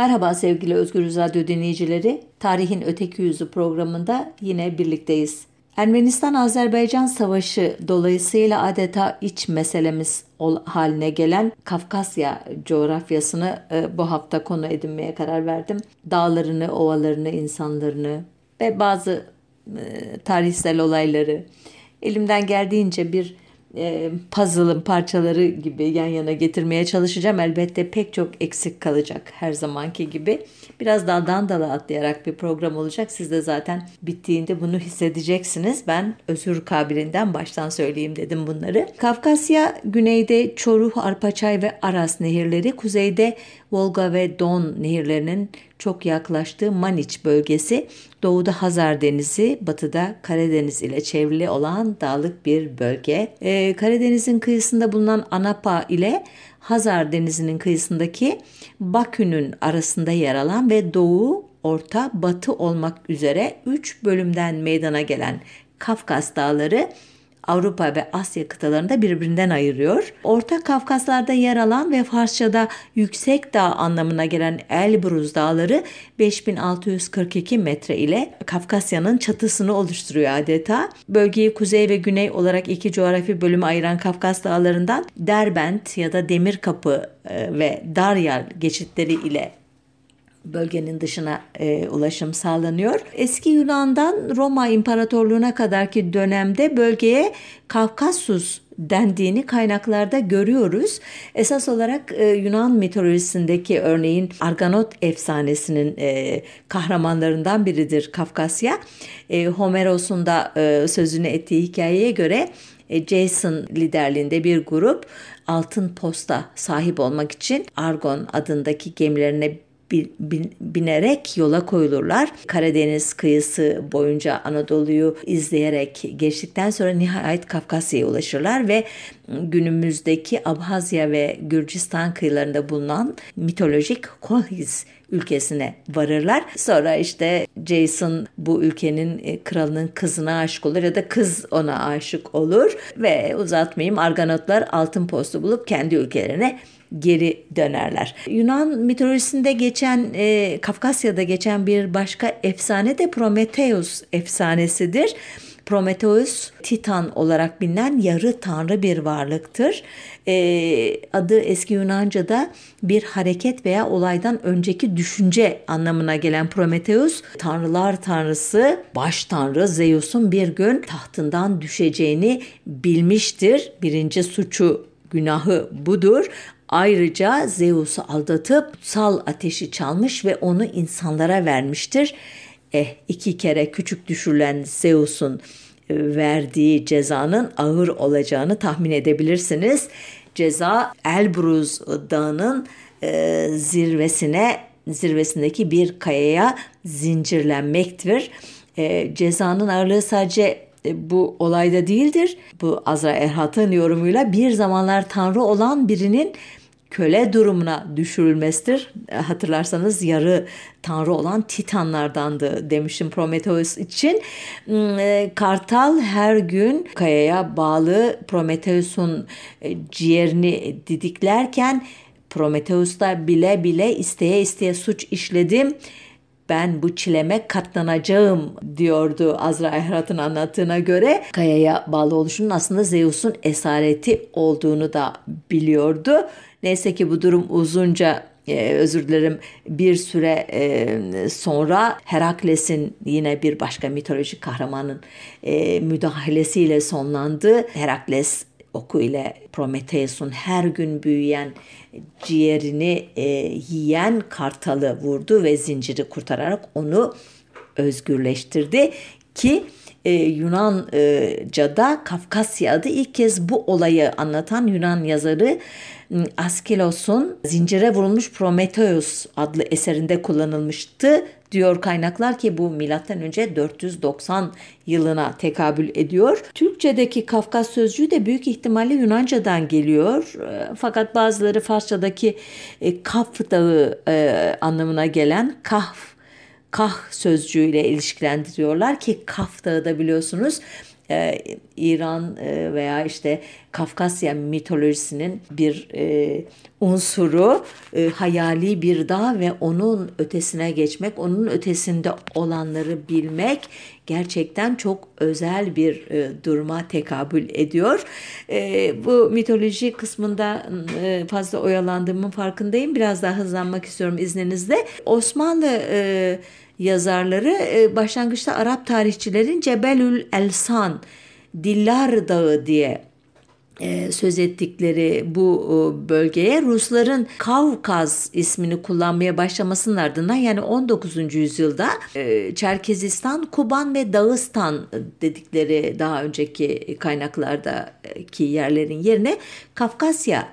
[0.00, 2.20] Merhaba sevgili Özgür Radyo dinleyicileri.
[2.38, 5.46] Tarihin Öteki Yüzü programında yine birlikteyiz.
[5.76, 10.24] Ermenistan-Azerbaycan Savaşı dolayısıyla adeta iç meselemiz
[10.64, 15.76] haline gelen Kafkasya coğrafyasını e, bu hafta konu edinmeye karar verdim.
[16.10, 18.24] Dağlarını, ovalarını, insanlarını
[18.60, 19.26] ve bazı
[19.76, 21.44] e, tarihsel olayları
[22.02, 23.36] elimden geldiğince bir
[23.76, 27.40] e, puzzle'ın parçaları gibi yan yana getirmeye çalışacağım.
[27.40, 30.42] Elbette pek çok eksik kalacak her zamanki gibi.
[30.80, 33.12] Biraz daldan dala atlayarak bir program olacak.
[33.12, 35.82] Siz de zaten bittiğinde bunu hissedeceksiniz.
[35.86, 38.86] Ben özür kabilinden baştan söyleyeyim dedim bunları.
[38.96, 43.36] Kafkasya güneyde Çoruh, Arpaçay ve Aras nehirleri, kuzeyde
[43.72, 47.86] Volga ve Don nehirlerinin çok yaklaştığı Maniç bölgesi,
[48.22, 53.34] doğuda Hazar Denizi, batıda Karadeniz ile çevrili olan dağlık bir bölge.
[53.42, 56.24] Ee, Karadeniz'in kıyısında bulunan Anapa ile
[56.60, 58.38] Hazar Denizi'nin kıyısındaki
[58.80, 65.40] Bakü'nün arasında yer alan ve doğu, orta, batı olmak üzere 3 bölümden meydana gelen
[65.78, 66.88] Kafkas Dağları
[67.50, 70.12] Avrupa ve Asya kıtalarında birbirinden ayırıyor.
[70.24, 75.84] Orta Kafkaslar'da yer alan ve Farsça'da yüksek dağ anlamına gelen Elbruz dağları
[76.18, 80.88] 5642 metre ile Kafkasya'nın çatısını oluşturuyor adeta.
[81.08, 87.10] Bölgeyi kuzey ve güney olarak iki coğrafi bölüme ayıran Kafkas dağlarından Derbent ya da Demirkapı
[87.24, 89.59] e, ve Daryal geçitleri ile
[90.44, 93.00] bölgenin dışına e, ulaşım sağlanıyor.
[93.12, 97.32] Eski Yunan'dan Roma İmparatorluğu'na kadarki dönemde bölgeye
[97.68, 101.00] Kafkasus dendiğini kaynaklarda görüyoruz.
[101.34, 108.78] Esas olarak e, Yunan mitolojisindeki örneğin Arganot efsanesinin e, kahramanlarından biridir Kafkasya.
[109.30, 112.48] E, Homeros'un da e, sözünü ettiği hikayeye göre
[112.90, 115.06] e, Jason liderliğinde bir grup
[115.46, 119.58] altın posta sahip olmak için Argon adındaki gemilerine
[120.60, 122.32] binerek yola koyulurlar.
[122.46, 128.84] Karadeniz kıyısı boyunca Anadolu'yu izleyerek geçtikten sonra nihayet Kafkasya'ya ulaşırlar ve
[129.28, 136.44] günümüzdeki Abhazya ve Gürcistan kıyılarında bulunan mitolojik Kohiz ülkesine varırlar.
[136.56, 142.34] Sonra işte Jason bu ülkenin e, kralının kızına aşık olur ya da kız ona aşık
[142.34, 146.58] olur ve uzatmayayım Arganotlar altın postu bulup kendi ülkelerine
[146.98, 148.14] geri dönerler.
[148.26, 155.14] Yunan mitolojisinde geçen, e, Kafkasya'da geçen bir başka efsane de Prometheus efsanesidir.
[155.70, 159.82] Prometheus Titan olarak bilinen yarı tanrı bir varlıktır.
[160.28, 162.50] Ee, adı eski Yunanca'da
[162.82, 170.48] bir hareket veya olaydan önceki düşünce anlamına gelen Prometheus, tanrılar tanrısı, baş tanrı Zeus'un bir
[170.48, 173.72] gün tahtından düşeceğini bilmiştir.
[173.82, 176.26] Birinci suçu günahı budur.
[176.70, 182.14] Ayrıca Zeus'u aldatıp kutsal ateşi çalmış ve onu insanlara vermiştir.
[182.72, 185.40] Eh iki kere küçük düşürülen Zeus'un
[185.90, 189.88] e, verdiği cezanın ağır olacağını tahmin edebilirsiniz.
[190.34, 192.66] Ceza Elbruz Dağı'nın
[193.02, 198.30] e, zirvesine zirvesindeki bir kayaya zincirlenmektir.
[198.78, 202.36] E, cezanın ağırlığı sadece e, bu olayda değildir.
[202.60, 206.32] Bu Azra Erhat'ın yorumuyla bir zamanlar tanrı olan birinin
[206.90, 208.92] köle durumuna düşürülmesidir.
[209.12, 210.46] Hatırlarsanız yarı
[210.82, 214.22] tanrı olan Titanlardandı demişim Prometheus için.
[214.64, 219.26] Hmm, e, Kartal her gün kayaya bağlı Prometheus'un
[219.62, 221.86] e, ciğerini didiklerken
[222.30, 225.74] Prometheus da bile bile isteye isteye suç işledim
[226.50, 231.22] ben bu çileme katlanacağım diyordu Azra Ehrat'ın anlattığına göre.
[231.32, 235.12] Kayaya bağlı oluşunun aslında Zeus'un esareti olduğunu da
[235.50, 236.28] biliyordu.
[236.62, 243.60] Neyse ki bu durum uzunca ee, özür dilerim bir süre e, sonra Herakles'in yine bir
[243.60, 245.00] başka mitolojik kahramanın
[245.42, 247.68] e, müdahalesiyle sonlandı.
[247.68, 248.44] Herakles
[248.74, 251.52] oku ile Prometheus'un her gün büyüyen
[252.24, 253.22] ciğerini e,
[253.68, 257.14] yiyen kartalı vurdu ve zinciri kurtararak onu
[257.76, 258.90] özgürleştirdi
[259.34, 259.64] ki
[260.04, 265.58] e, Yunanca'da Kafkasya adı ilk kez bu olayı anlatan Yunan yazarı
[266.36, 274.52] Askilos'un Zincire Vurulmuş Prometheus adlı eserinde kullanılmıştı diyor kaynaklar ki bu milattan önce 490
[274.86, 276.44] yılına tekabül ediyor.
[276.54, 280.34] Türkçedeki Kafkas sözcüğü de büyük ihtimalle Yunanca'dan geliyor.
[280.34, 282.36] Ee, fakat bazıları Farsçadaki
[282.80, 286.10] e, Kaf dağı e, anlamına gelen Kahf
[286.70, 290.60] Kah sözcüğüyle ilişkilendiriyorlar ki Kaf dağı da biliyorsunuz
[291.10, 291.42] e,
[291.76, 292.36] İran
[292.74, 293.40] veya işte
[293.72, 296.44] Kafkasya mitolojisinin bir e,
[296.80, 297.64] unsuru
[297.96, 303.60] e, hayali bir dağ ve onun ötesine geçmek, onun ötesinde olanları bilmek
[304.06, 308.04] gerçekten çok özel bir e, duruma tekabül ediyor.
[308.50, 310.70] E, bu mitoloji kısmında
[311.02, 312.94] e, fazla oyalandığımın farkındayım.
[312.94, 314.76] Biraz daha hızlanmak istiyorum izninizle.
[315.06, 316.38] Osmanlı e,
[316.80, 321.00] yazarları e, başlangıçta Arap tarihçilerin Cebelül Elsan,
[321.62, 323.10] Dillar Dağı diye
[323.80, 331.34] e, söz ettikleri bu e, bölgeye Rusların Kavkaz ismini kullanmaya başlamasının ardından yani 19.
[331.34, 334.86] yüzyılda e, Çerkezistan, Kuban ve Dağıstan
[335.22, 339.38] dedikleri daha önceki kaynaklardaki yerlerin yerine
[339.74, 340.48] Kafkasya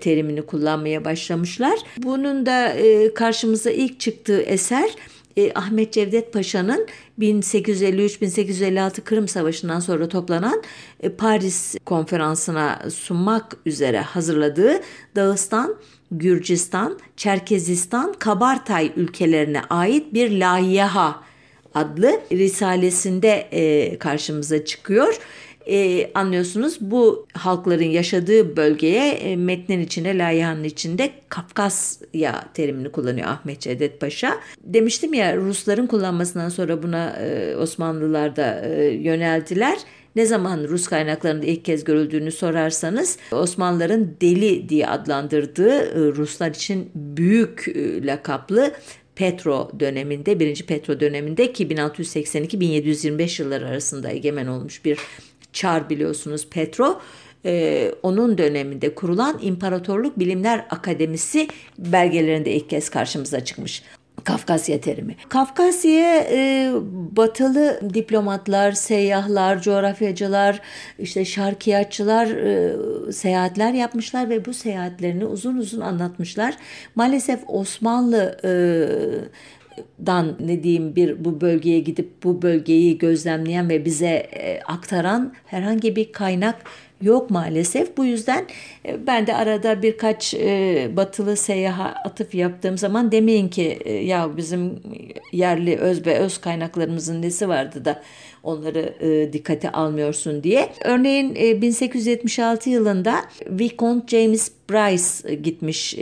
[0.00, 1.78] terimini kullanmaya başlamışlar.
[1.96, 2.76] Bunun da
[3.14, 4.90] karşımıza ilk çıktığı eser
[5.36, 6.86] e, Ahmet Cevdet Paşa'nın
[7.18, 10.62] 1853-1856 Kırım Savaşı'ndan sonra toplanan
[11.00, 14.80] e, Paris konferansına sunmak üzere hazırladığı
[15.16, 15.76] Dağıstan,
[16.10, 21.22] Gürcistan, Çerkezistan, Kabartay ülkelerine ait bir layiha
[21.74, 25.18] adlı risalesinde e, karşımıza çıkıyor
[25.66, 33.60] e, anlıyorsunuz bu halkların yaşadığı bölgeye e, metnin içinde, layihanın içinde Kafkasya terimini kullanıyor Ahmet
[33.60, 34.40] Cevdet Paşa.
[34.64, 39.78] Demiştim ya Rusların kullanmasından sonra buna e, Osmanlılar da e, yöneldiler.
[40.16, 46.90] Ne zaman Rus kaynaklarında ilk kez görüldüğünü sorarsanız Osmanlıların deli diye adlandırdığı e, Ruslar için
[46.94, 48.72] büyük e, lakaplı
[49.14, 50.62] Petro döneminde, 1.
[50.66, 54.98] Petro döneminde ki 1682-1725 yılları arasında egemen olmuş bir
[55.52, 57.00] Çar biliyorsunuz Petro
[57.44, 63.82] e, onun döneminde kurulan İmparatorluk Bilimler Akademisi belgelerinde ilk kez karşımıza çıkmış.
[64.24, 65.16] Kafkasya terimi.
[65.28, 66.72] Kafkasya'ya e,
[67.16, 70.60] batılı diplomatlar, seyyahlar, coğrafyacılar,
[70.98, 76.54] işte şarkiyatçılar e, seyahatler yapmışlar ve bu seyahatlerini uzun uzun anlatmışlar.
[76.94, 78.50] Maalesef Osmanlı e,
[80.06, 85.96] dan ne diyeyim bir bu bölgeye gidip bu bölgeyi gözlemleyen ve bize e, aktaran herhangi
[85.96, 86.64] bir kaynak
[87.02, 87.96] yok maalesef.
[87.96, 88.46] Bu yüzden
[88.86, 94.36] e, ben de arada birkaç e, batılı seyaha atıf yaptığım zaman demeyin ki e, ya
[94.36, 94.80] bizim
[95.32, 98.02] yerli öz ve öz kaynaklarımızın nesi vardı da
[98.42, 98.94] onları
[99.32, 100.68] dikkate almıyorsun diye.
[100.84, 103.14] Örneğin e, 1876 yılında
[103.46, 105.94] Vicomte James Bryce gitmiş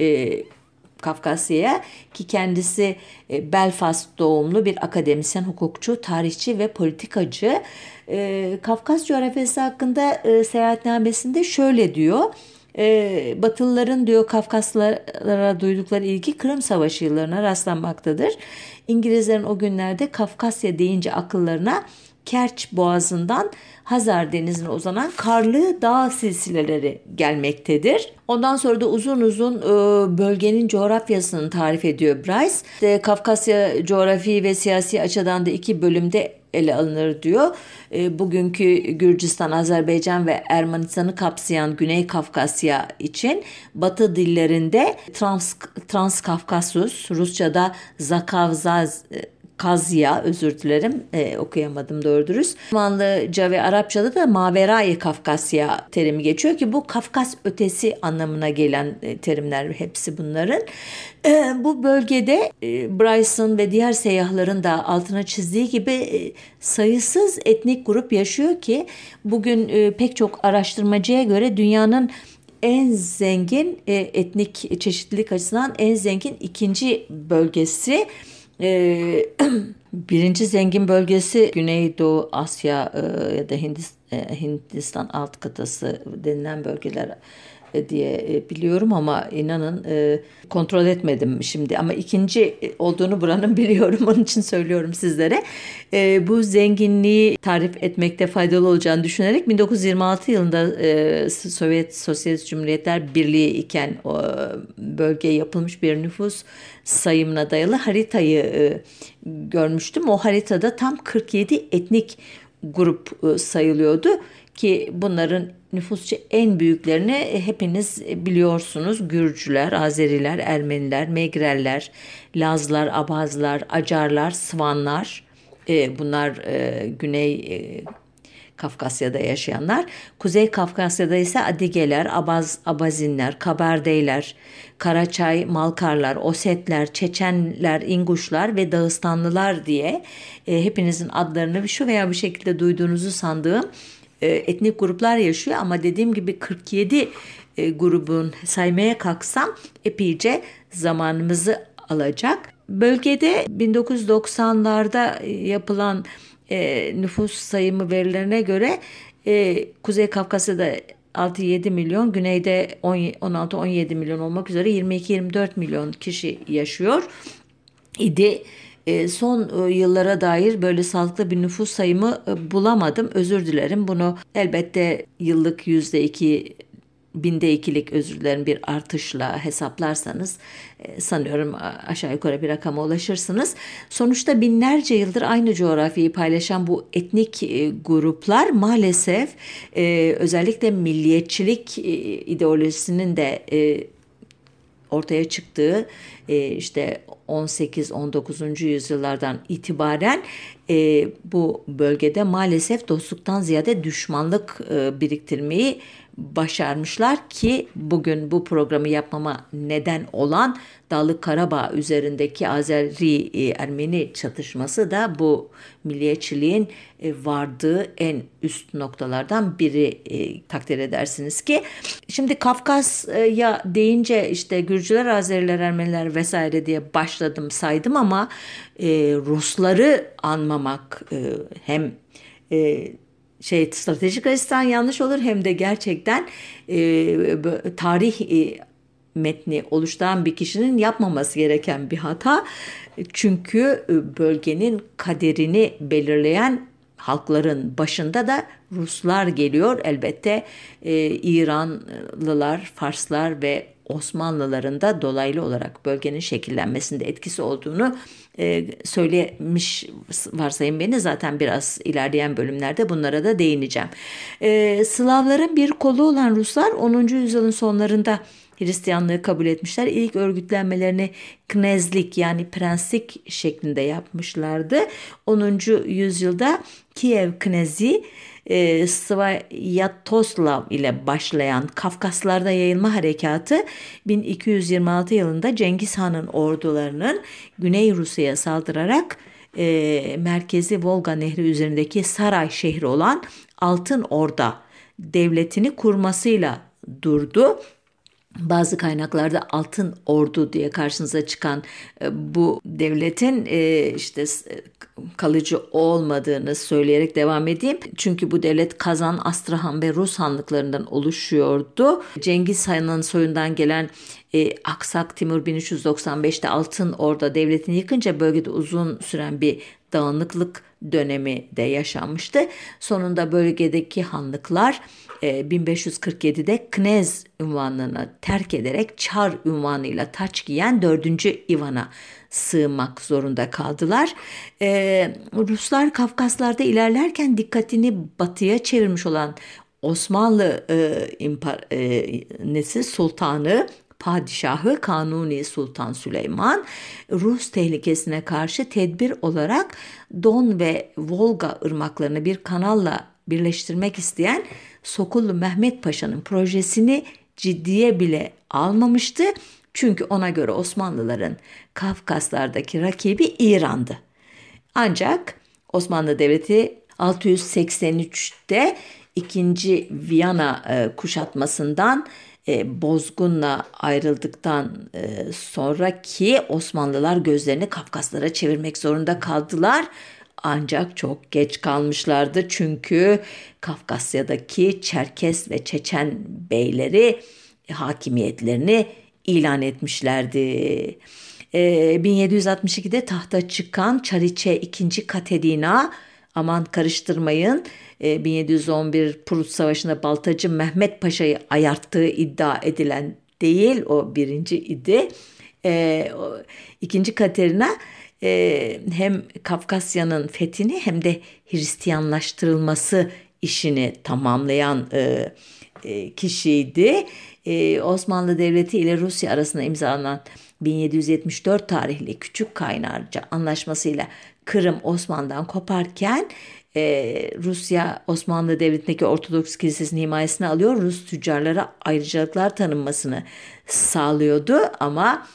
[1.00, 1.82] Kafkasya'ya
[2.14, 2.96] ki kendisi
[3.30, 7.62] e, Belfast doğumlu bir akademisyen, hukukçu, tarihçi ve politikacı.
[8.08, 12.34] E, Kafkas coğrafyası hakkında e, seyahatnamesinde şöyle diyor.
[13.42, 18.32] Batılıların diyor Kafkaslara duydukları ilgi Kırım Savaşı yıllarına rastlanmaktadır.
[18.88, 21.84] İngilizlerin o günlerde Kafkasya deyince akıllarına
[22.26, 23.50] Kerç Boğazı'ndan
[23.90, 28.12] Hazar Denizi'ne uzanan karlı dağ silsileleri gelmektedir.
[28.28, 33.02] Ondan sonra da uzun uzun e, bölgenin coğrafyasını tarif ediyor Bryce.
[33.02, 37.56] Kafkasya coğrafi ve siyasi açıdan da iki bölümde ele alınır diyor.
[37.94, 43.42] E, bugünkü Gürcistan, Azerbaycan ve Ermenistan'ı kapsayan Güney Kafkasya için
[43.74, 45.54] Batı dillerinde Trans,
[45.88, 52.58] Transkafkasus, Rusça'da Zakavzaz e, Kazya özür dilerim e, okuyamadım doğru dürüst.
[52.66, 59.18] Osmanlıca ve Arapçada da Maverayı Kafkasya terimi geçiyor ki bu Kafkas ötesi anlamına gelen e,
[59.18, 60.60] terimler hepsi bunların.
[61.26, 67.86] E, bu bölgede e, Bryson ve diğer seyyahların da altına çizdiği gibi e, sayısız etnik
[67.86, 68.86] grup yaşıyor ki
[69.24, 72.10] bugün e, pek çok araştırmacıya göre dünyanın
[72.62, 78.06] en zengin e, etnik çeşitlilik açısından en zengin ikinci bölgesi.
[78.62, 79.26] Ee,
[79.92, 87.16] birinci zengin bölgesi Güneydoğu Asya e, ya da Hindistan, e, Hindistan alt kıtası denilen bölgeler
[87.88, 94.22] diye e, biliyorum ama inanın e, kontrol etmedim şimdi ama ikinci olduğunu buranın biliyorum onun
[94.22, 95.42] için söylüyorum sizlere.
[96.26, 100.70] Bu zenginliği tarif etmekte faydalı olacağını düşünerek 1926 yılında
[101.30, 103.96] Sovyet Sosyalist Cumhuriyetler Birliği iken
[104.78, 106.44] bölgeye yapılmış bir nüfus
[106.84, 108.80] sayımına dayalı haritayı
[109.26, 110.08] görmüştüm.
[110.08, 112.18] O haritada tam 47 etnik
[112.62, 113.10] grup
[113.40, 114.08] sayılıyordu
[114.54, 119.08] ki bunların nüfusça en büyüklerini e, hepiniz biliyorsunuz.
[119.08, 121.90] Gürcüler, Azeriler, Ermeniler, Megreller,
[122.36, 125.24] Lazlar, Abazlar, Acarlar, Svanlar.
[125.68, 127.84] E, bunlar e, Güney
[128.56, 129.86] Kafkasya'da yaşayanlar.
[130.18, 134.34] Kuzey Kafkasya'da ise Adigeler, Abaz, Abazinler, Kabardeyler,
[134.78, 140.02] Karaçay, Malkarlar, Osetler, Çeçenler, İnguşlar ve Dağıstanlılar diye
[140.46, 143.68] hepinizin adlarını şu veya bir şekilde duyduğunuzu sandığım e,
[144.26, 147.08] etnik gruplar yaşıyor ama dediğim gibi 47
[147.56, 149.50] e, grubun saymaya kalksam
[149.84, 152.52] epeyce zamanımızı alacak.
[152.68, 156.04] Bölgede 1990'larda yapılan
[156.50, 158.80] e, nüfus sayımı verilerine göre
[159.26, 160.76] e, Kuzey Kafkasya'da
[161.14, 167.02] 6-7 milyon, güneyde 16-17 milyon olmak üzere 22-24 milyon kişi yaşıyor
[167.98, 168.42] idi.
[168.90, 173.10] E, son e, yıllara dair böyle sağlıklı bir nüfus sayımı e, bulamadım.
[173.14, 173.88] Özür dilerim.
[173.88, 176.52] Bunu elbette yıllık %2
[177.14, 180.38] binde ikilik özür dilerim bir artışla hesaplarsanız
[180.78, 181.54] e, sanıyorum
[181.86, 183.54] aşağı yukarı bir rakama ulaşırsınız.
[183.90, 187.40] Sonuçta binlerce yıldır aynı coğrafyayı paylaşan bu etnik
[187.84, 189.30] gruplar maalesef
[190.18, 191.78] özellikle milliyetçilik
[192.26, 193.42] ideolojisinin de
[194.90, 195.88] ortaya çıktığı
[196.56, 198.64] işte 18-19.
[198.64, 200.22] yüzyıllardan itibaren
[201.24, 204.60] bu bölgede maalesef dostluktan ziyade düşmanlık
[205.00, 205.80] biriktirmeyi
[206.16, 210.56] başarmışlar ki bugün bu programı yapmama neden olan
[210.90, 215.50] Dağlık Karabağ üzerindeki Azeri-Ermeni e, çatışması da bu
[215.84, 216.68] milliyetçiliğin
[217.02, 221.62] e, vardığı en üst noktalardan biri e, takdir edersiniz ki.
[222.08, 228.28] Şimdi Kafkasya deyince işte Gürcüler, Azeriler, Ermeniler vesaire diye başladım saydım ama
[229.26, 231.02] Rusları anmamak
[231.64, 231.92] hem
[233.40, 236.28] şey stratejik açıdan yanlış olur hem de gerçekten
[236.68, 237.16] e,
[237.76, 238.58] tarih e,
[239.14, 242.44] metni oluşturan bir kişinin yapmaması gereken bir hata.
[243.12, 249.80] Çünkü e, bölgenin kaderini belirleyen halkların başında da Ruslar geliyor.
[249.84, 250.44] Elbette
[250.82, 257.96] e, İranlılar, Farslar ve Osmanlıların da dolaylı olarak bölgenin şekillenmesinde etkisi olduğunu
[258.38, 259.86] e, söylemiş
[260.32, 263.88] varsayın beni zaten biraz ilerleyen bölümlerde bunlara da değineceğim.
[264.40, 267.06] E, Slavların bir kolu olan Ruslar 10.
[267.06, 268.20] yüzyılın sonlarında
[268.60, 269.86] Hristiyanlığı kabul etmişler.
[269.86, 271.10] İlk örgütlenmelerini
[271.48, 274.78] knezlik yani prenslik şeklinde yapmışlardı.
[275.26, 275.58] 10.
[275.86, 276.62] yüzyılda
[276.94, 278.04] Kiev knezi
[278.46, 283.56] e, Svyatoslav ile başlayan Kafkaslarda yayılma harekatı
[284.06, 287.22] 1226 yılında Cengiz Han'ın ordularının
[287.58, 289.16] Güney Rusya'ya saldırarak
[289.58, 293.22] e, merkezi Volga Nehri üzerindeki Saray şehri olan
[293.58, 294.56] Altın Orda
[294.98, 296.60] devletini kurmasıyla
[297.02, 297.60] durdu
[298.38, 301.62] bazı kaynaklarda altın ordu diye karşınıza çıkan
[302.02, 304.24] e, bu devletin e, işte
[305.16, 307.78] kalıcı olmadığını söyleyerek devam edeyim.
[307.96, 312.02] Çünkü bu devlet Kazan, Astrahan ve Rus hanlıklarından oluşuyordu.
[312.20, 313.90] Cengiz Han'ın soyundan gelen
[314.34, 321.62] e, Aksak Timur 1395'te Altın Orda devletini yıkınca bölgede uzun süren bir dağınıklık dönemi de
[321.62, 322.48] yaşanmıştı.
[322.80, 324.80] Sonunda bölgedeki hanlıklar
[325.22, 331.06] 1547'de e, Knez ünvanını terk ederek Çar ünvanıyla taç giyen 4.
[331.50, 331.88] Ivan'a
[332.30, 334.14] sığmak zorunda kaldılar.
[334.62, 339.34] Ee, Ruslar Kafkaslarda ilerlerken dikkatini batıya çevirmiş olan
[339.82, 341.08] Osmanlı e,
[341.70, 343.66] e, nesi sultanı
[343.98, 346.64] padişahı Kanuni Sultan Süleyman
[347.10, 349.76] Rus tehlikesine karşı tedbir olarak
[350.22, 354.44] Don ve Volga ırmaklarını bir kanalla birleştirmek isteyen
[354.82, 357.04] Sokullu Mehmet Paşa'nın projesini
[357.36, 359.24] ciddiye bile almamıştı.
[359.74, 361.36] Çünkü ona göre Osmanlıların
[361.74, 363.98] Kafkaslardaki rakibi İran'dı.
[364.74, 365.34] Ancak
[365.72, 368.76] Osmanlı Devleti 683'te
[369.16, 369.88] 2.
[369.90, 372.06] Viyana e, kuşatmasından
[372.48, 379.86] e, bozgunla ayrıldıktan e, sonra ki Osmanlılar gözlerini Kafkaslara çevirmek zorunda kaldılar.
[380.42, 383.20] Ancak çok geç kalmışlardı çünkü
[383.60, 386.18] Kafkasya'daki Çerkes ve Çeçen
[386.50, 387.20] beyleri
[387.72, 388.86] hakimiyetlerini
[389.24, 390.38] ilan etmişlerdi.
[391.52, 391.60] E,
[391.96, 395.06] 1762'de tahta çıkan Çariçe II.
[395.06, 395.92] Katedina
[396.34, 397.64] aman karıştırmayın
[398.00, 405.08] 1711 e, Prut Savaşı'nda Baltacı Mehmet Paşa'yı ayarttığı iddia edilen değil o birinci idi.
[405.64, 406.36] E, o,
[406.80, 407.68] ikinci Katerina
[408.22, 413.10] e, hem Kafkasya'nın fethini hem de Hristiyanlaştırılması
[413.42, 415.32] işini tamamlayan e,
[415.84, 417.06] e, kişiydi.
[417.46, 420.20] E, Osmanlı Devleti ile Rusya arasında imzalanan
[420.60, 424.08] 1774 tarihli Küçük Kaynarca Anlaşması'yla
[424.44, 426.28] Kırım Osman'dan koparken
[426.76, 426.82] e,
[427.42, 430.82] Rusya Osmanlı Devleti'ndeki Ortodoks Kilisesi'nin himayesine alıyor.
[430.82, 433.22] Rus tüccarlara ayrıcalıklar tanınmasını
[433.66, 435.26] sağlıyordu ama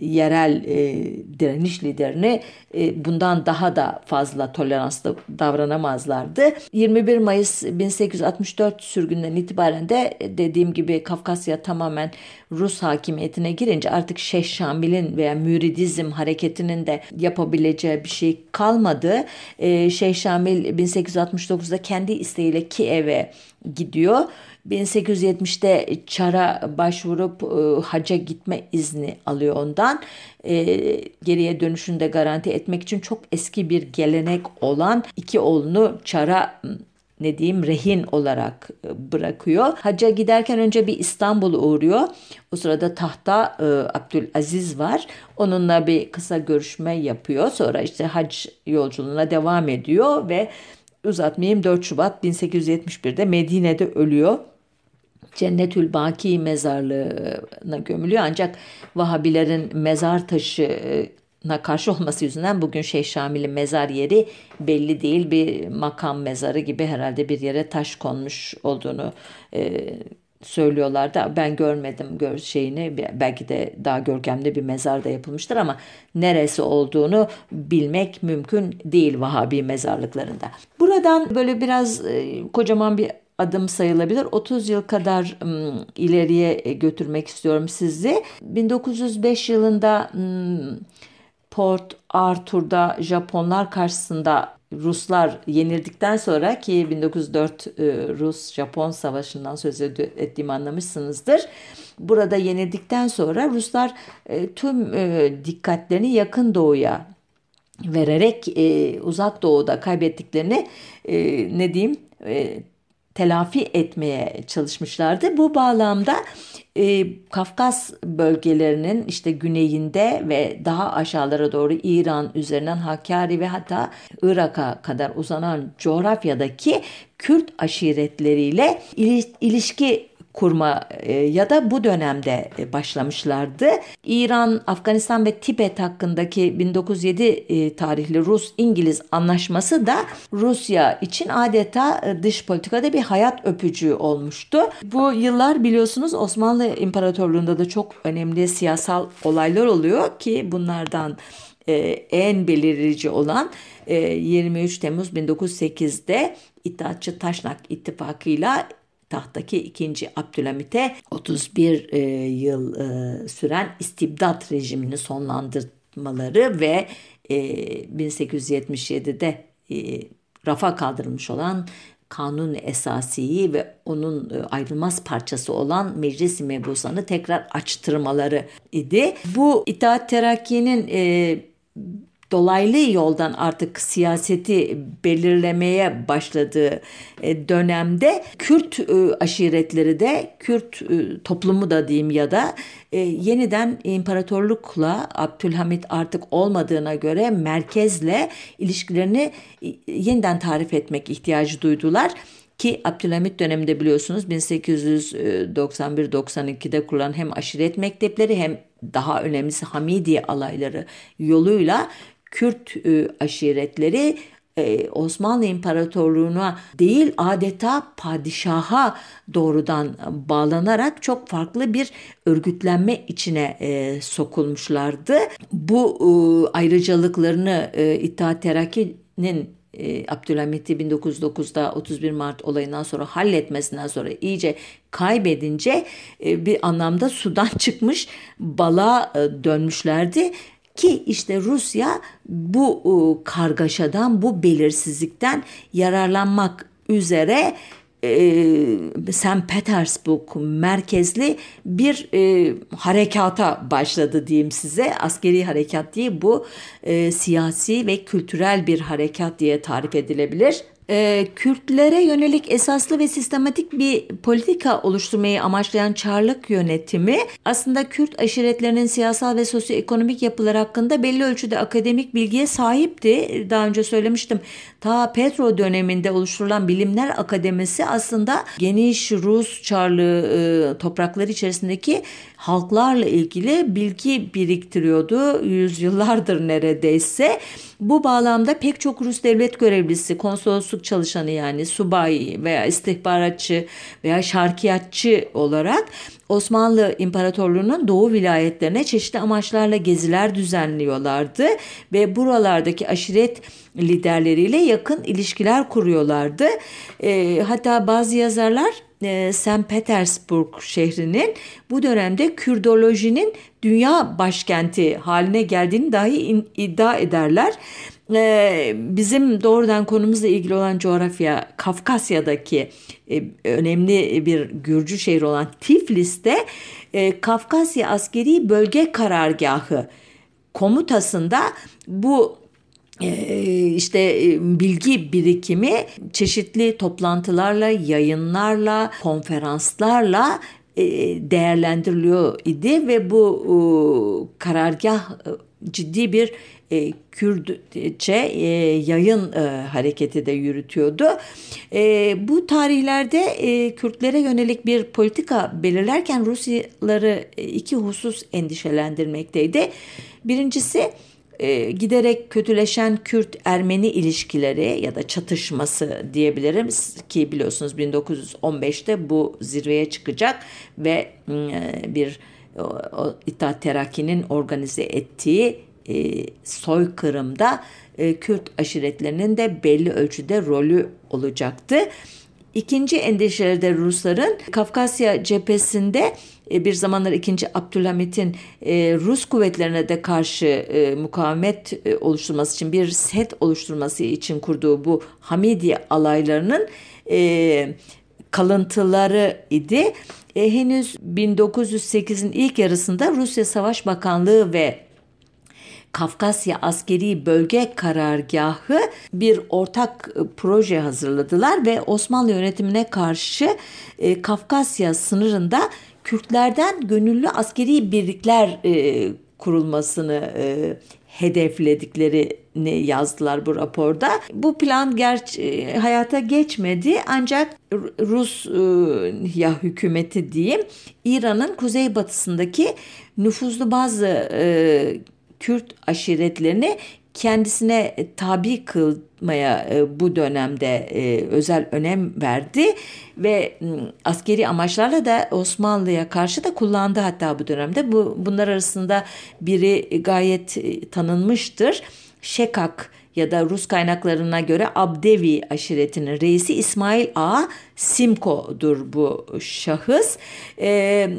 [0.00, 1.04] yerel e,
[1.38, 2.42] direniş liderini
[2.74, 6.42] e, bundan daha da fazla toleranslı davranamazlardı.
[6.72, 12.10] 21 Mayıs 1864 sürgünden itibaren de dediğim gibi Kafkasya tamamen
[12.52, 19.24] Rus hakimiyetine girince artık Şeyh Şamil'in veya Müridizm hareketinin de yapabileceği bir şey kalmadı.
[19.58, 23.32] Ee, Şeyh Şamil 1869'da kendi isteğiyle Kiev'e
[23.74, 24.20] gidiyor.
[24.68, 30.02] 1870'te Çar'a başvurup e, haca gitme izni alıyor ondan.
[30.44, 30.64] E,
[31.24, 36.60] geriye dönüşünü de garanti etmek için çok eski bir gelenek olan iki oğlunu Çar'a
[37.22, 39.78] ne diyeyim rehin olarak e, bırakıyor.
[39.78, 42.00] Hacca giderken önce bir İstanbul'a uğruyor.
[42.52, 43.64] O sırada tahta e,
[43.98, 45.06] Abdülaziz var.
[45.36, 47.50] Onunla bir kısa görüşme yapıyor.
[47.50, 50.50] Sonra işte hac yolculuğuna devam ediyor ve
[51.04, 54.38] uzatmayayım 4 Şubat 1871'de Medine'de ölüyor.
[55.34, 58.56] Cennetül Baki mezarlığına gömülüyor ancak
[58.96, 60.28] Vahabilerin mezar
[61.42, 64.26] taşına karşı olması yüzünden bugün Şeyh Şamil'in mezar yeri
[64.60, 65.30] belli değil.
[65.30, 69.12] Bir makam mezarı gibi herhalde bir yere taş konmuş olduğunu
[69.54, 69.94] e,
[70.42, 71.32] söylüyorlardı.
[71.36, 72.96] Ben görmedim gör şeyini.
[73.20, 75.76] Belki de daha görkemli bir mezar da yapılmıştır ama
[76.14, 80.46] neresi olduğunu bilmek mümkün değil Vahabi mezarlıklarında.
[80.80, 84.26] Buradan böyle biraz e, kocaman bir adım sayılabilir.
[84.32, 88.22] 30 yıl kadar ım, ileriye götürmek istiyorum sizi.
[88.42, 90.80] 1905 yılında ım,
[91.52, 97.72] Port Arthur'da Japonlar karşısında Ruslar yenildikten sonra ki 1904 e,
[98.18, 101.40] Rus-Japon savaşından söz ettiğimi anlamışsınızdır.
[101.98, 103.94] Burada yenildikten sonra Ruslar
[104.26, 107.06] e, tüm e, dikkatlerini yakın doğuya
[107.84, 108.46] vererek
[109.02, 110.68] uzak doğuda kaybettiklerini
[111.58, 111.96] ne diyeyim
[113.14, 115.36] telafi etmeye çalışmışlardı.
[115.36, 116.16] Bu bağlamda
[116.76, 123.90] e, Kafkas bölgelerinin işte güneyinde ve daha aşağılara doğru İran üzerinden Hakkari ve hatta
[124.22, 126.82] Irak'a kadar uzanan coğrafyadaki
[127.18, 128.82] Kürt aşiretleriyle
[129.40, 133.66] ilişki kurma e, ya da bu dönemde e, başlamışlardı.
[134.04, 139.96] İran, Afganistan ve Tibet hakkındaki 1907 e, tarihli Rus-İngiliz anlaşması da
[140.32, 144.58] Rusya için adeta dış politikada bir hayat öpücüğü olmuştu.
[144.82, 151.16] Bu yıllar biliyorsunuz Osmanlı İmparatorluğu'nda da çok önemli siyasal olaylar oluyor ki bunlardan
[152.10, 153.50] en belirici olan
[153.86, 158.68] 23 Temmuz 1908'de İttihatçı Taşnak İttifakı'yla
[159.12, 166.88] tahttaki ikinci Abdülhamit'e 31 e, yıl e, süren istibdat rejimini sonlandırmaları ve
[167.28, 167.36] e,
[167.84, 170.02] 1877'de e,
[170.46, 171.68] rafa kaldırılmış olan
[172.08, 179.14] kanun esasiyi ve onun e, ayrılmaz parçası olan meclis mebusanı tekrar açtırmaları idi.
[179.36, 181.40] Bu İttihat Terakki'nin e,
[182.32, 186.80] dolaylı yoldan artık siyaseti belirlemeye başladığı
[187.22, 188.84] e, dönemde Kürt e,
[189.20, 192.54] aşiretleri de Kürt e, toplumu da diyeyim ya da
[192.92, 199.32] yeniden imparatorlukla Abdülhamit artık olmadığına göre merkezle ilişkilerini
[199.86, 202.12] yeniden tarif etmek ihtiyacı duydular.
[202.58, 208.58] Ki Abdülhamit döneminde biliyorsunuz 1891-92'de kurulan hem aşiret mektepleri hem
[208.94, 210.86] daha önemlisi Hamidiye alayları
[211.18, 211.88] yoluyla
[212.32, 214.18] Kürt e, aşiretleri
[214.58, 218.96] e, Osmanlı İmparatorluğu'na değil adeta padişaha
[219.34, 221.90] doğrudan bağlanarak çok farklı bir
[222.26, 225.18] örgütlenme içine e, sokulmuşlardı.
[225.52, 226.10] Bu e,
[226.58, 234.54] ayrıcalıklarını e, İttihat Terakki'nin e, Abdülhamit'i 1909'da 31 Mart olayından sonra halletmesinden sonra iyice
[234.90, 235.86] kaybedince
[236.24, 240.32] e, bir anlamda sudan çıkmış bala e, dönmüşlerdi
[240.76, 247.56] ki işte Rusya bu e, kargaşadan, bu belirsizlikten yararlanmak üzere
[248.04, 249.48] e, St.
[249.48, 254.94] Petersburg merkezli bir e, harekata başladı diyeyim size.
[254.94, 256.46] Askeri harekat değil bu
[256.82, 263.72] e, siyasi ve kültürel bir harekat diye tarif edilebilir e, Kürtlere yönelik esaslı ve sistematik
[263.72, 271.24] bir politika oluşturmayı amaçlayan Çarlık yönetimi aslında Kürt aşiretlerinin siyasal ve sosyoekonomik yapıları hakkında belli
[271.24, 273.46] ölçüde akademik bilgiye sahipti.
[273.50, 274.40] Daha önce söylemiştim.
[274.80, 282.02] Ta Petro döneminde oluşturulan Bilimler Akademisi aslında geniş Rus Çarlığı e, toprakları içerisindeki
[282.42, 287.40] halklarla ilgili bilgi biriktiriyordu yüzyıllardır neredeyse.
[287.80, 293.66] Bu bağlamda pek çok Rus devlet görevlisi, konsolosluk çalışanı yani subay veya istihbaratçı
[294.04, 295.84] veya şarkiyatçı olarak
[296.28, 301.46] Osmanlı İmparatorluğu'nun doğu vilayetlerine çeşitli amaçlarla geziler düzenliyorlardı
[301.92, 303.40] ve buralardaki aşiret
[303.76, 306.46] liderleriyle yakın ilişkiler kuruyorlardı.
[307.02, 309.68] E, hatta bazı yazarlar e, St.
[309.68, 311.34] Petersburg şehrinin
[311.70, 317.54] bu dönemde Kürdolojinin dünya başkenti haline geldiğini dahi iddia ederler.
[318.14, 322.70] Ee, bizim doğrudan konumuzla ilgili olan coğrafya Kafkasya'daki
[323.10, 326.36] e, önemli bir Gürcü şehri olan Tiflis'te
[326.94, 329.88] e, Kafkasya Askeri Bölge Karargahı
[330.54, 331.40] komutasında
[331.86, 332.41] bu e,
[333.76, 335.72] işte e, bilgi birikimi
[336.12, 340.40] çeşitli toplantılarla, yayınlarla, konferanslarla
[340.76, 340.84] e,
[341.30, 345.10] değerlendiriliyor idi ve bu karargah
[345.70, 346.32] ciddi bir
[346.72, 351.04] e, Kürtçe e, yayın e, hareketi de yürütüyordu.
[351.72, 359.70] E, bu tarihlerde e, Kürtlere yönelik bir politika belirlerken Rusyalıları e, iki husus endişelendirmekteydi.
[360.24, 360.90] Birincisi
[361.42, 366.68] e, giderek kötüleşen Kürt-Ermeni ilişkileri ya da çatışması diyebilirim
[367.08, 370.42] ki biliyorsunuz 1915'te bu zirveye çıkacak
[370.78, 372.18] ve e, bir
[372.58, 372.62] o,
[372.96, 377.64] o İttihat Terakki'nin organize ettiği e, soykırımda
[377.98, 381.76] e, Kürt aşiretlerinin de belli ölçüde rolü olacaktı.
[382.54, 386.12] İkinci endişeleri de Rusların Kafkasya cephesinde
[386.50, 387.58] bir zamanlar 2.
[387.58, 394.84] Abdülhamit'in e, Rus kuvvetlerine de karşı e, mukavemet oluşturması için bir set oluşturması için kurduğu
[394.84, 396.68] bu Hamidiye alaylarının
[398.30, 399.92] kalıntıları idi.
[400.34, 404.80] henüz 1908'in ilk yarısında Rusya Savaş Bakanlığı ve
[405.92, 408.80] Kafkasya Askeri Bölge Karargahı
[409.12, 413.56] bir ortak proje hazırladılar ve Osmanlı yönetimine karşı
[414.22, 415.70] Kafkasya sınırında
[416.04, 424.10] Kürtlerden gönüllü askeri birlikler e, kurulmasını e, hedeflediklerini yazdılar bu raporda.
[424.32, 427.56] Bu plan gerçi e, hayata geçmedi ancak
[428.00, 428.60] Rus e,
[429.38, 430.60] ya hükümeti diyeyim
[431.04, 432.68] İran'ın kuzeybatısındaki
[433.18, 435.00] nüfuzlu bazı e,
[435.40, 436.78] Kürt aşiretlerini
[437.14, 442.64] kendisine tabi kılmaya e, bu dönemde e, özel önem verdi
[443.18, 443.58] ve
[444.04, 447.92] askeri amaçlarla da Osmanlı'ya karşı da kullandı hatta bu dönemde.
[447.92, 449.04] Bu bunlar arasında
[449.40, 451.82] biri gayet e, tanınmıştır.
[452.22, 457.42] Şekak ya da Rus kaynaklarına göre Abdevi aşiretinin reisi İsmail A.
[457.76, 460.18] Simko'dur bu şahıs.
[460.60, 461.10] Ee,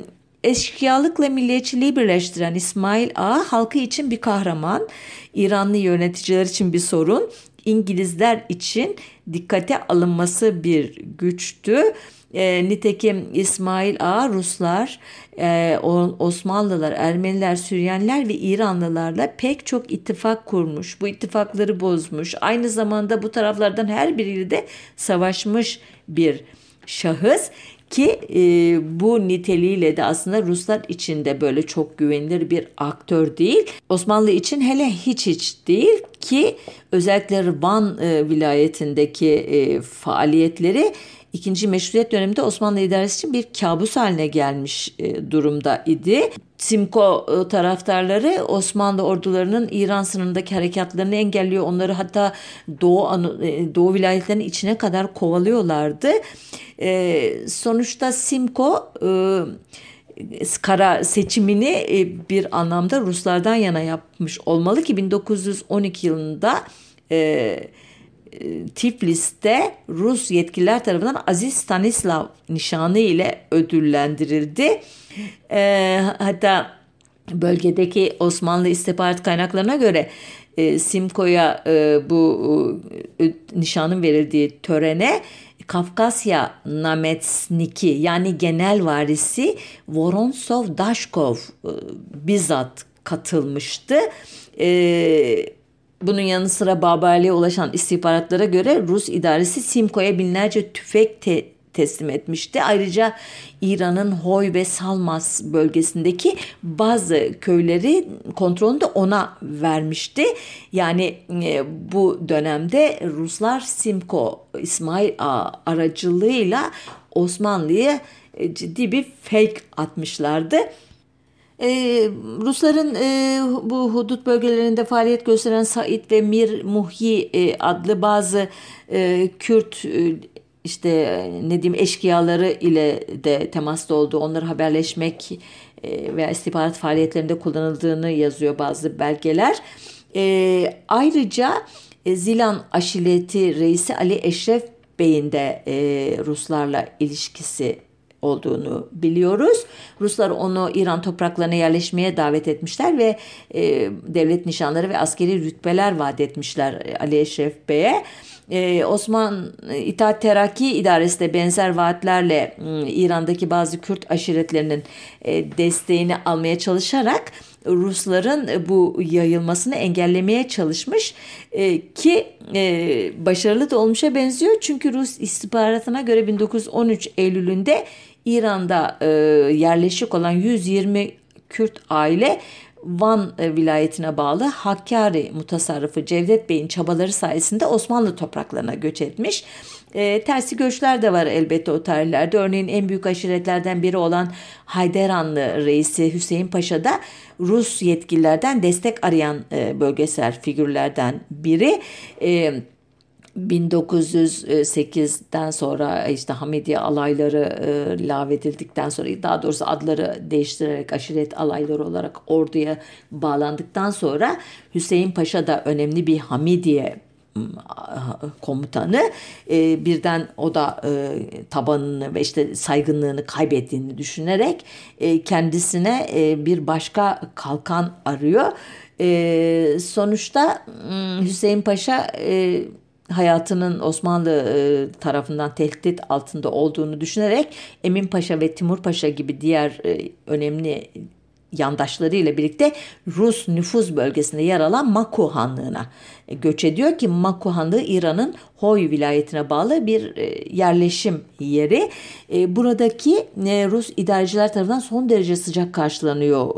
[0.44, 4.88] eşkıyalıkla milliyetçiliği birleştiren İsmail A halkı için bir kahraman,
[5.34, 7.30] İranlı yöneticiler için bir sorun,
[7.66, 8.96] İngilizler için
[9.34, 11.94] dikkate alınması bir güçtü.
[12.34, 15.00] E, nitekim İsmail A Ruslar,
[15.40, 15.78] e,
[16.20, 21.02] Osmanlılar, Ermeniler, Süryaniler ve İranlılarla pek çok ittifak kurmuş.
[21.02, 22.36] Bu ittifakları bozmuş.
[22.42, 26.44] Aynı zamanda bu taraflardan her biriyle de savaşmış bir
[26.86, 27.50] şahıs
[27.94, 28.40] ki e,
[29.00, 33.66] bu niteliğiyle de aslında Ruslar için de böyle çok güvenilir bir aktör değil.
[33.90, 36.56] Osmanlı için hele hiç hiç değil ki
[36.92, 40.94] özellikle Van e, vilayetindeki e, faaliyetleri
[41.34, 46.30] ikinci meşruiyet döneminde Osmanlı idaresi için bir kabus haline gelmiş e, durumda idi.
[46.64, 51.64] Simko e, taraftarları Osmanlı ordularının İran sınırındaki harekatlarını engelliyor.
[51.64, 52.34] Onları hatta
[52.82, 53.08] Doğu
[53.42, 56.12] e, Doğu vilayetlerinin içine kadar kovalıyorlardı.
[56.80, 59.10] E, sonuçta Simko e,
[60.62, 61.86] kara seçimini
[62.30, 66.64] bir anlamda Ruslardan yana yapmış olmalı ki 1912 yılında
[68.76, 74.82] Tiflis'te Rus yetkililer tarafından Aziz Stanislav nişanı ile ödüllendirildi.
[75.52, 76.72] E, hatta
[77.32, 80.10] bölgedeki Osmanlı istihbarat kaynaklarına göre
[80.58, 82.82] e, Simko'ya e, bu
[83.22, 85.22] e, nişanın verildiği törene
[85.68, 91.70] Kafkasya Nametsniki yani genel varisi Voronsov Dashkov e,
[92.14, 93.96] bizzat katılmıştı.
[94.60, 95.46] E,
[96.08, 102.64] bunun yanı sıra Babali'ye ulaşan istihbaratlara göre Rus idaresi Simko'ya binlerce tüfek te teslim etmişti.
[102.64, 103.14] Ayrıca
[103.62, 110.24] İran'ın Hoy ve Salmas bölgesindeki bazı köyleri kontrolünü de ona vermişti.
[110.72, 116.72] Yani e, bu dönemde Ruslar Simko İsmail A aracılığıyla
[117.12, 118.02] Osmanlı'ya
[118.34, 120.58] e, ciddi bir fake atmışlardı.
[121.64, 122.10] Ee,
[122.42, 128.50] Rusların e, bu hudut bölgelerinde faaliyet gösteren Said ve Mir Muhyi e, adlı bazı
[128.92, 130.16] e, Kürt e,
[130.64, 130.90] işte
[131.44, 135.40] ne diyeyim eşkıyaları ile de temasta olduğu, onları haberleşmek
[135.84, 139.58] e, veya istihbarat faaliyetlerinde kullanıldığını yazıyor bazı belgeler.
[140.16, 141.54] E, ayrıca
[142.06, 144.64] e, Zilan aşileti reisi Ali Eşref
[145.00, 145.76] Bey'in de e,
[146.26, 147.80] Ruslarla ilişkisi
[148.24, 149.66] olduğunu biliyoruz.
[150.02, 153.18] Ruslar onu İran topraklarına yerleşmeye davet etmişler ve
[153.54, 158.04] e, devlet nişanları ve askeri rütbeler vaat etmişler Ali Eşref Bey'e.
[158.52, 164.84] Ee, Osman e, İttihat Terakki İdaresi de benzer vaatlerle ıı, İran'daki bazı Kürt aşiretlerinin
[165.22, 167.32] e, desteğini almaya çalışarak
[167.66, 171.14] Rusların e, bu yayılmasını engellemeye çalışmış
[171.96, 172.28] ki
[173.18, 174.56] başarılı da olmuşa benziyor.
[174.62, 177.86] Çünkü Rus istihbaratına göre 1913 Eylül'ünde
[178.26, 178.98] İran'da
[179.50, 181.12] yerleşik olan 120
[181.50, 182.40] Kürt aile
[182.86, 189.44] Van e, vilayetine bağlı Hakkari mutasarrıfı Cevdet Bey'in çabaları sayesinde Osmanlı topraklarına göç etmiş.
[189.94, 192.38] E, tersi göçler de var elbette o tarihlerde.
[192.38, 194.32] Örneğin en büyük aşiretlerden biri olan
[194.66, 197.00] Hayderanlı reisi Hüseyin Paşa da
[197.40, 201.82] Rus yetkililerden destek arayan e, bölgesel figürlerden biri.
[202.22, 202.54] E,
[203.38, 212.18] 1908'den sonra işte Hamidiye alayları e, lağvedildikten sonra daha doğrusu adları değiştirerek aşiret alayları olarak
[212.28, 212.78] orduya
[213.12, 214.38] bağlandıktan sonra
[214.76, 217.00] Hüseyin Paşa da önemli bir Hamidiye
[218.42, 219.12] komutanı
[219.52, 221.20] e, birden o da e,
[221.50, 224.66] tabanını ve işte saygınlığını kaybettiğini düşünerek
[225.00, 226.08] e, kendisine
[226.46, 228.52] bir başka kalkan arıyor.
[229.80, 230.66] Sonuçta
[231.22, 232.08] Hüseyin Paşa
[233.12, 237.48] hayatının Osmanlı e, tarafından tehdit altında olduğunu düşünerek
[237.84, 240.90] Emin Paşa ve Timur Paşa gibi diğer e, önemli
[241.58, 242.72] yandaşları ile birlikte
[243.08, 245.86] Rus nüfuz bölgesinde yer alan Maku Hanlığı'na
[246.28, 250.16] e, göç ediyor ki Maku Hanlığı İran'ın Hoy vilayetine bağlı bir
[250.52, 251.90] yerleşim yeri.
[252.48, 253.28] Buradaki
[253.72, 256.56] Rus idareciler tarafından son derece sıcak karşılanıyor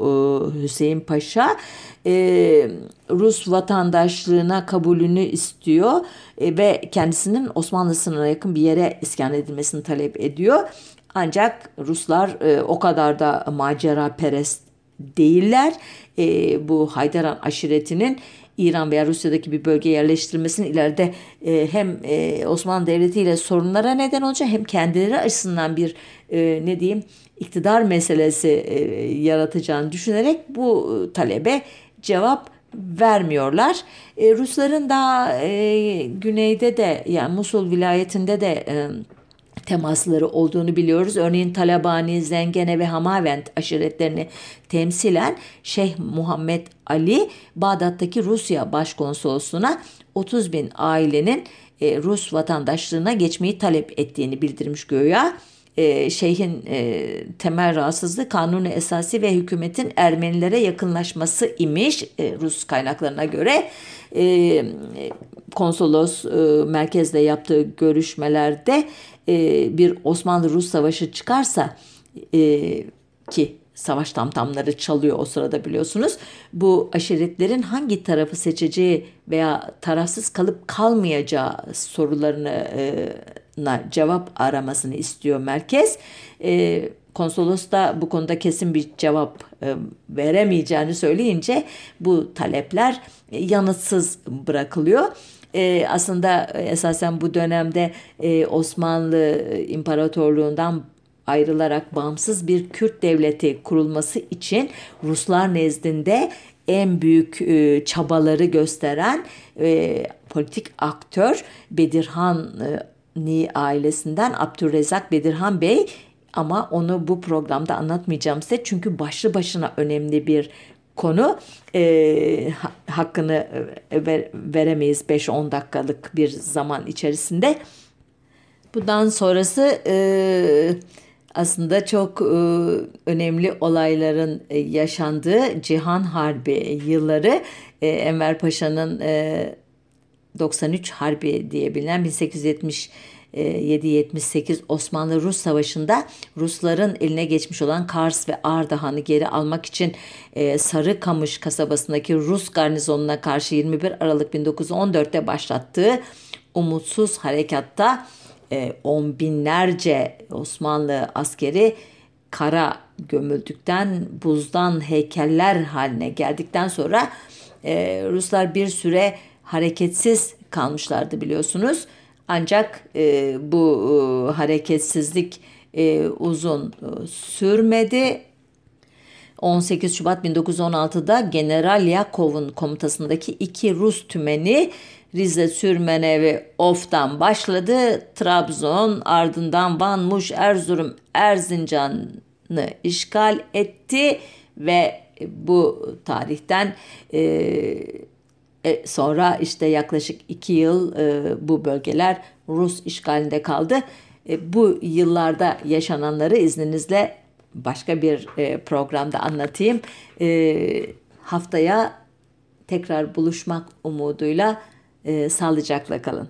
[0.64, 1.58] Hüseyin Paşa
[2.06, 2.72] e,
[3.10, 6.06] Rus vatandaşlığına kabulünü istiyor
[6.38, 10.70] e, ve kendisinin Osmanlı sınırına yakın bir yere iskan edilmesini talep ediyor.
[11.16, 14.65] Ancak Ruslar e, o kadar da macera perest
[15.00, 15.74] değiller.
[16.18, 18.20] E, bu Haydaran aşiretinin
[18.58, 21.14] İran veya Rusya'daki bir bölge yerleştirilmesinin ileride
[21.46, 25.96] e, hem e, Osmanlı Devleti ile sorunlara neden olacak hem kendileri açısından bir
[26.30, 27.04] e, ne diyeyim
[27.40, 31.62] iktidar meselesi e, yaratacağını düşünerek bu talebe
[32.02, 33.78] cevap vermiyorlar.
[34.18, 38.88] E, Rusların da e, güneyde de yani Musul vilayetinde de e,
[39.66, 41.18] temasları olduğunu biliyoruz.
[41.18, 44.28] Örneğin Talabani, Zengene ve Hamavent aşiretlerini
[44.70, 49.82] temsilen Şeyh Muhammed Ali Bağdat'taki Rusya Başkonsolosluğuna
[50.16, 51.44] 30 bin ailenin
[51.82, 55.38] e, Rus vatandaşlığına geçmeyi talep ettiğini bildirmiş göya
[55.78, 57.08] e, şeyhin e,
[57.40, 63.70] temel rahatsızlığı kanunu esası ve hükümetin Ermenilere yakınlaşması imiş e, Rus kaynaklarına göre.
[64.16, 64.66] E,
[65.56, 66.30] konsolos e,
[66.66, 68.88] merkezle yaptığı görüşmelerde
[69.28, 71.78] e, bir Osmanlı-Rus savaşı çıkarsa
[72.34, 72.84] e,
[73.32, 76.18] ki savaş tamtamları çalıyor o sırada biliyorsunuz.
[76.54, 83.14] Bu aşiretlerin hangi tarafı seçeceği veya tarafsız kalıp kalmayacağı sorularını e,
[83.92, 85.98] cevap aramasını istiyor merkez.
[86.44, 89.76] E, konsolos da bu konuda kesin bir cevap e,
[90.10, 91.64] veremeyeceğini söyleyince
[92.00, 93.02] bu talepler
[93.40, 95.04] yanıtsız bırakılıyor.
[95.54, 100.84] E, aslında esasen bu dönemde e, Osmanlı İmparatorluğundan
[101.28, 104.70] ayrılarak bağımsız bir Kürt devleti kurulması için
[105.04, 106.32] Ruslar nezdinde
[106.68, 109.26] en büyük e, çabaları gösteren
[109.60, 115.86] e, politik aktör Bedirhan e, Ni ailesinden Abdurrezzak Bedirhan Bey
[116.34, 120.50] ama onu bu programda anlatmayacağım size çünkü başlı başına önemli bir
[120.96, 121.40] konu
[121.76, 122.50] e,
[122.90, 123.48] hakkını
[123.92, 127.58] e, ver, veremeyiz 5-10 dakikalık bir zaman içerisinde.
[128.76, 130.76] Bundan sonrası e,
[131.36, 132.26] aslında çok e,
[133.06, 137.42] önemli olayların e, yaşandığı Cihan Harbi yılları
[137.82, 139.56] e, Enver Paşa'nın e,
[140.40, 142.90] 93 Harbi diye bilinen 1870
[143.36, 146.08] 7-78 Osmanlı-Rus Savaşı'nda
[146.38, 149.94] Rusların eline geçmiş olan Kars ve Ardahan'ı geri almak için
[150.34, 156.02] e, Sarıkamış kasabasındaki Rus garnizonuna karşı 21 Aralık 1914'te başlattığı
[156.54, 158.08] umutsuz harekatta
[158.52, 161.76] e, on binlerce Osmanlı askeri
[162.32, 162.78] kara
[163.10, 167.10] gömüldükten buzdan heykeller haline geldikten sonra
[167.64, 171.88] e, Ruslar bir süre hareketsiz kalmışlardı biliyorsunuz.
[172.28, 173.90] Ancak e, bu
[174.30, 175.42] e, hareketsizlik
[175.74, 178.22] e, uzun e, sürmedi.
[179.42, 184.72] 18 Şubat 1916'da General Yakov'un komutasındaki iki Rus tümeni
[185.16, 188.02] Rize, Sürmene ve Of'tan başladı.
[188.16, 194.20] Trabzon, ardından Van, Muş, Erzurum, Erzincan'ı işgal etti
[194.58, 196.76] ve bu tarihten
[197.14, 197.22] e,
[198.66, 203.80] e, sonra işte yaklaşık iki yıl e, bu bölgeler Rus işgalinde kaldı.
[204.30, 207.16] E, bu yıllarda yaşananları izninizle
[207.56, 209.82] başka bir e, programda anlatayım.
[210.22, 210.86] E,
[211.22, 211.94] haftaya
[212.68, 214.62] tekrar buluşmak umuduyla
[215.06, 216.30] e, sağlıcakla kalın.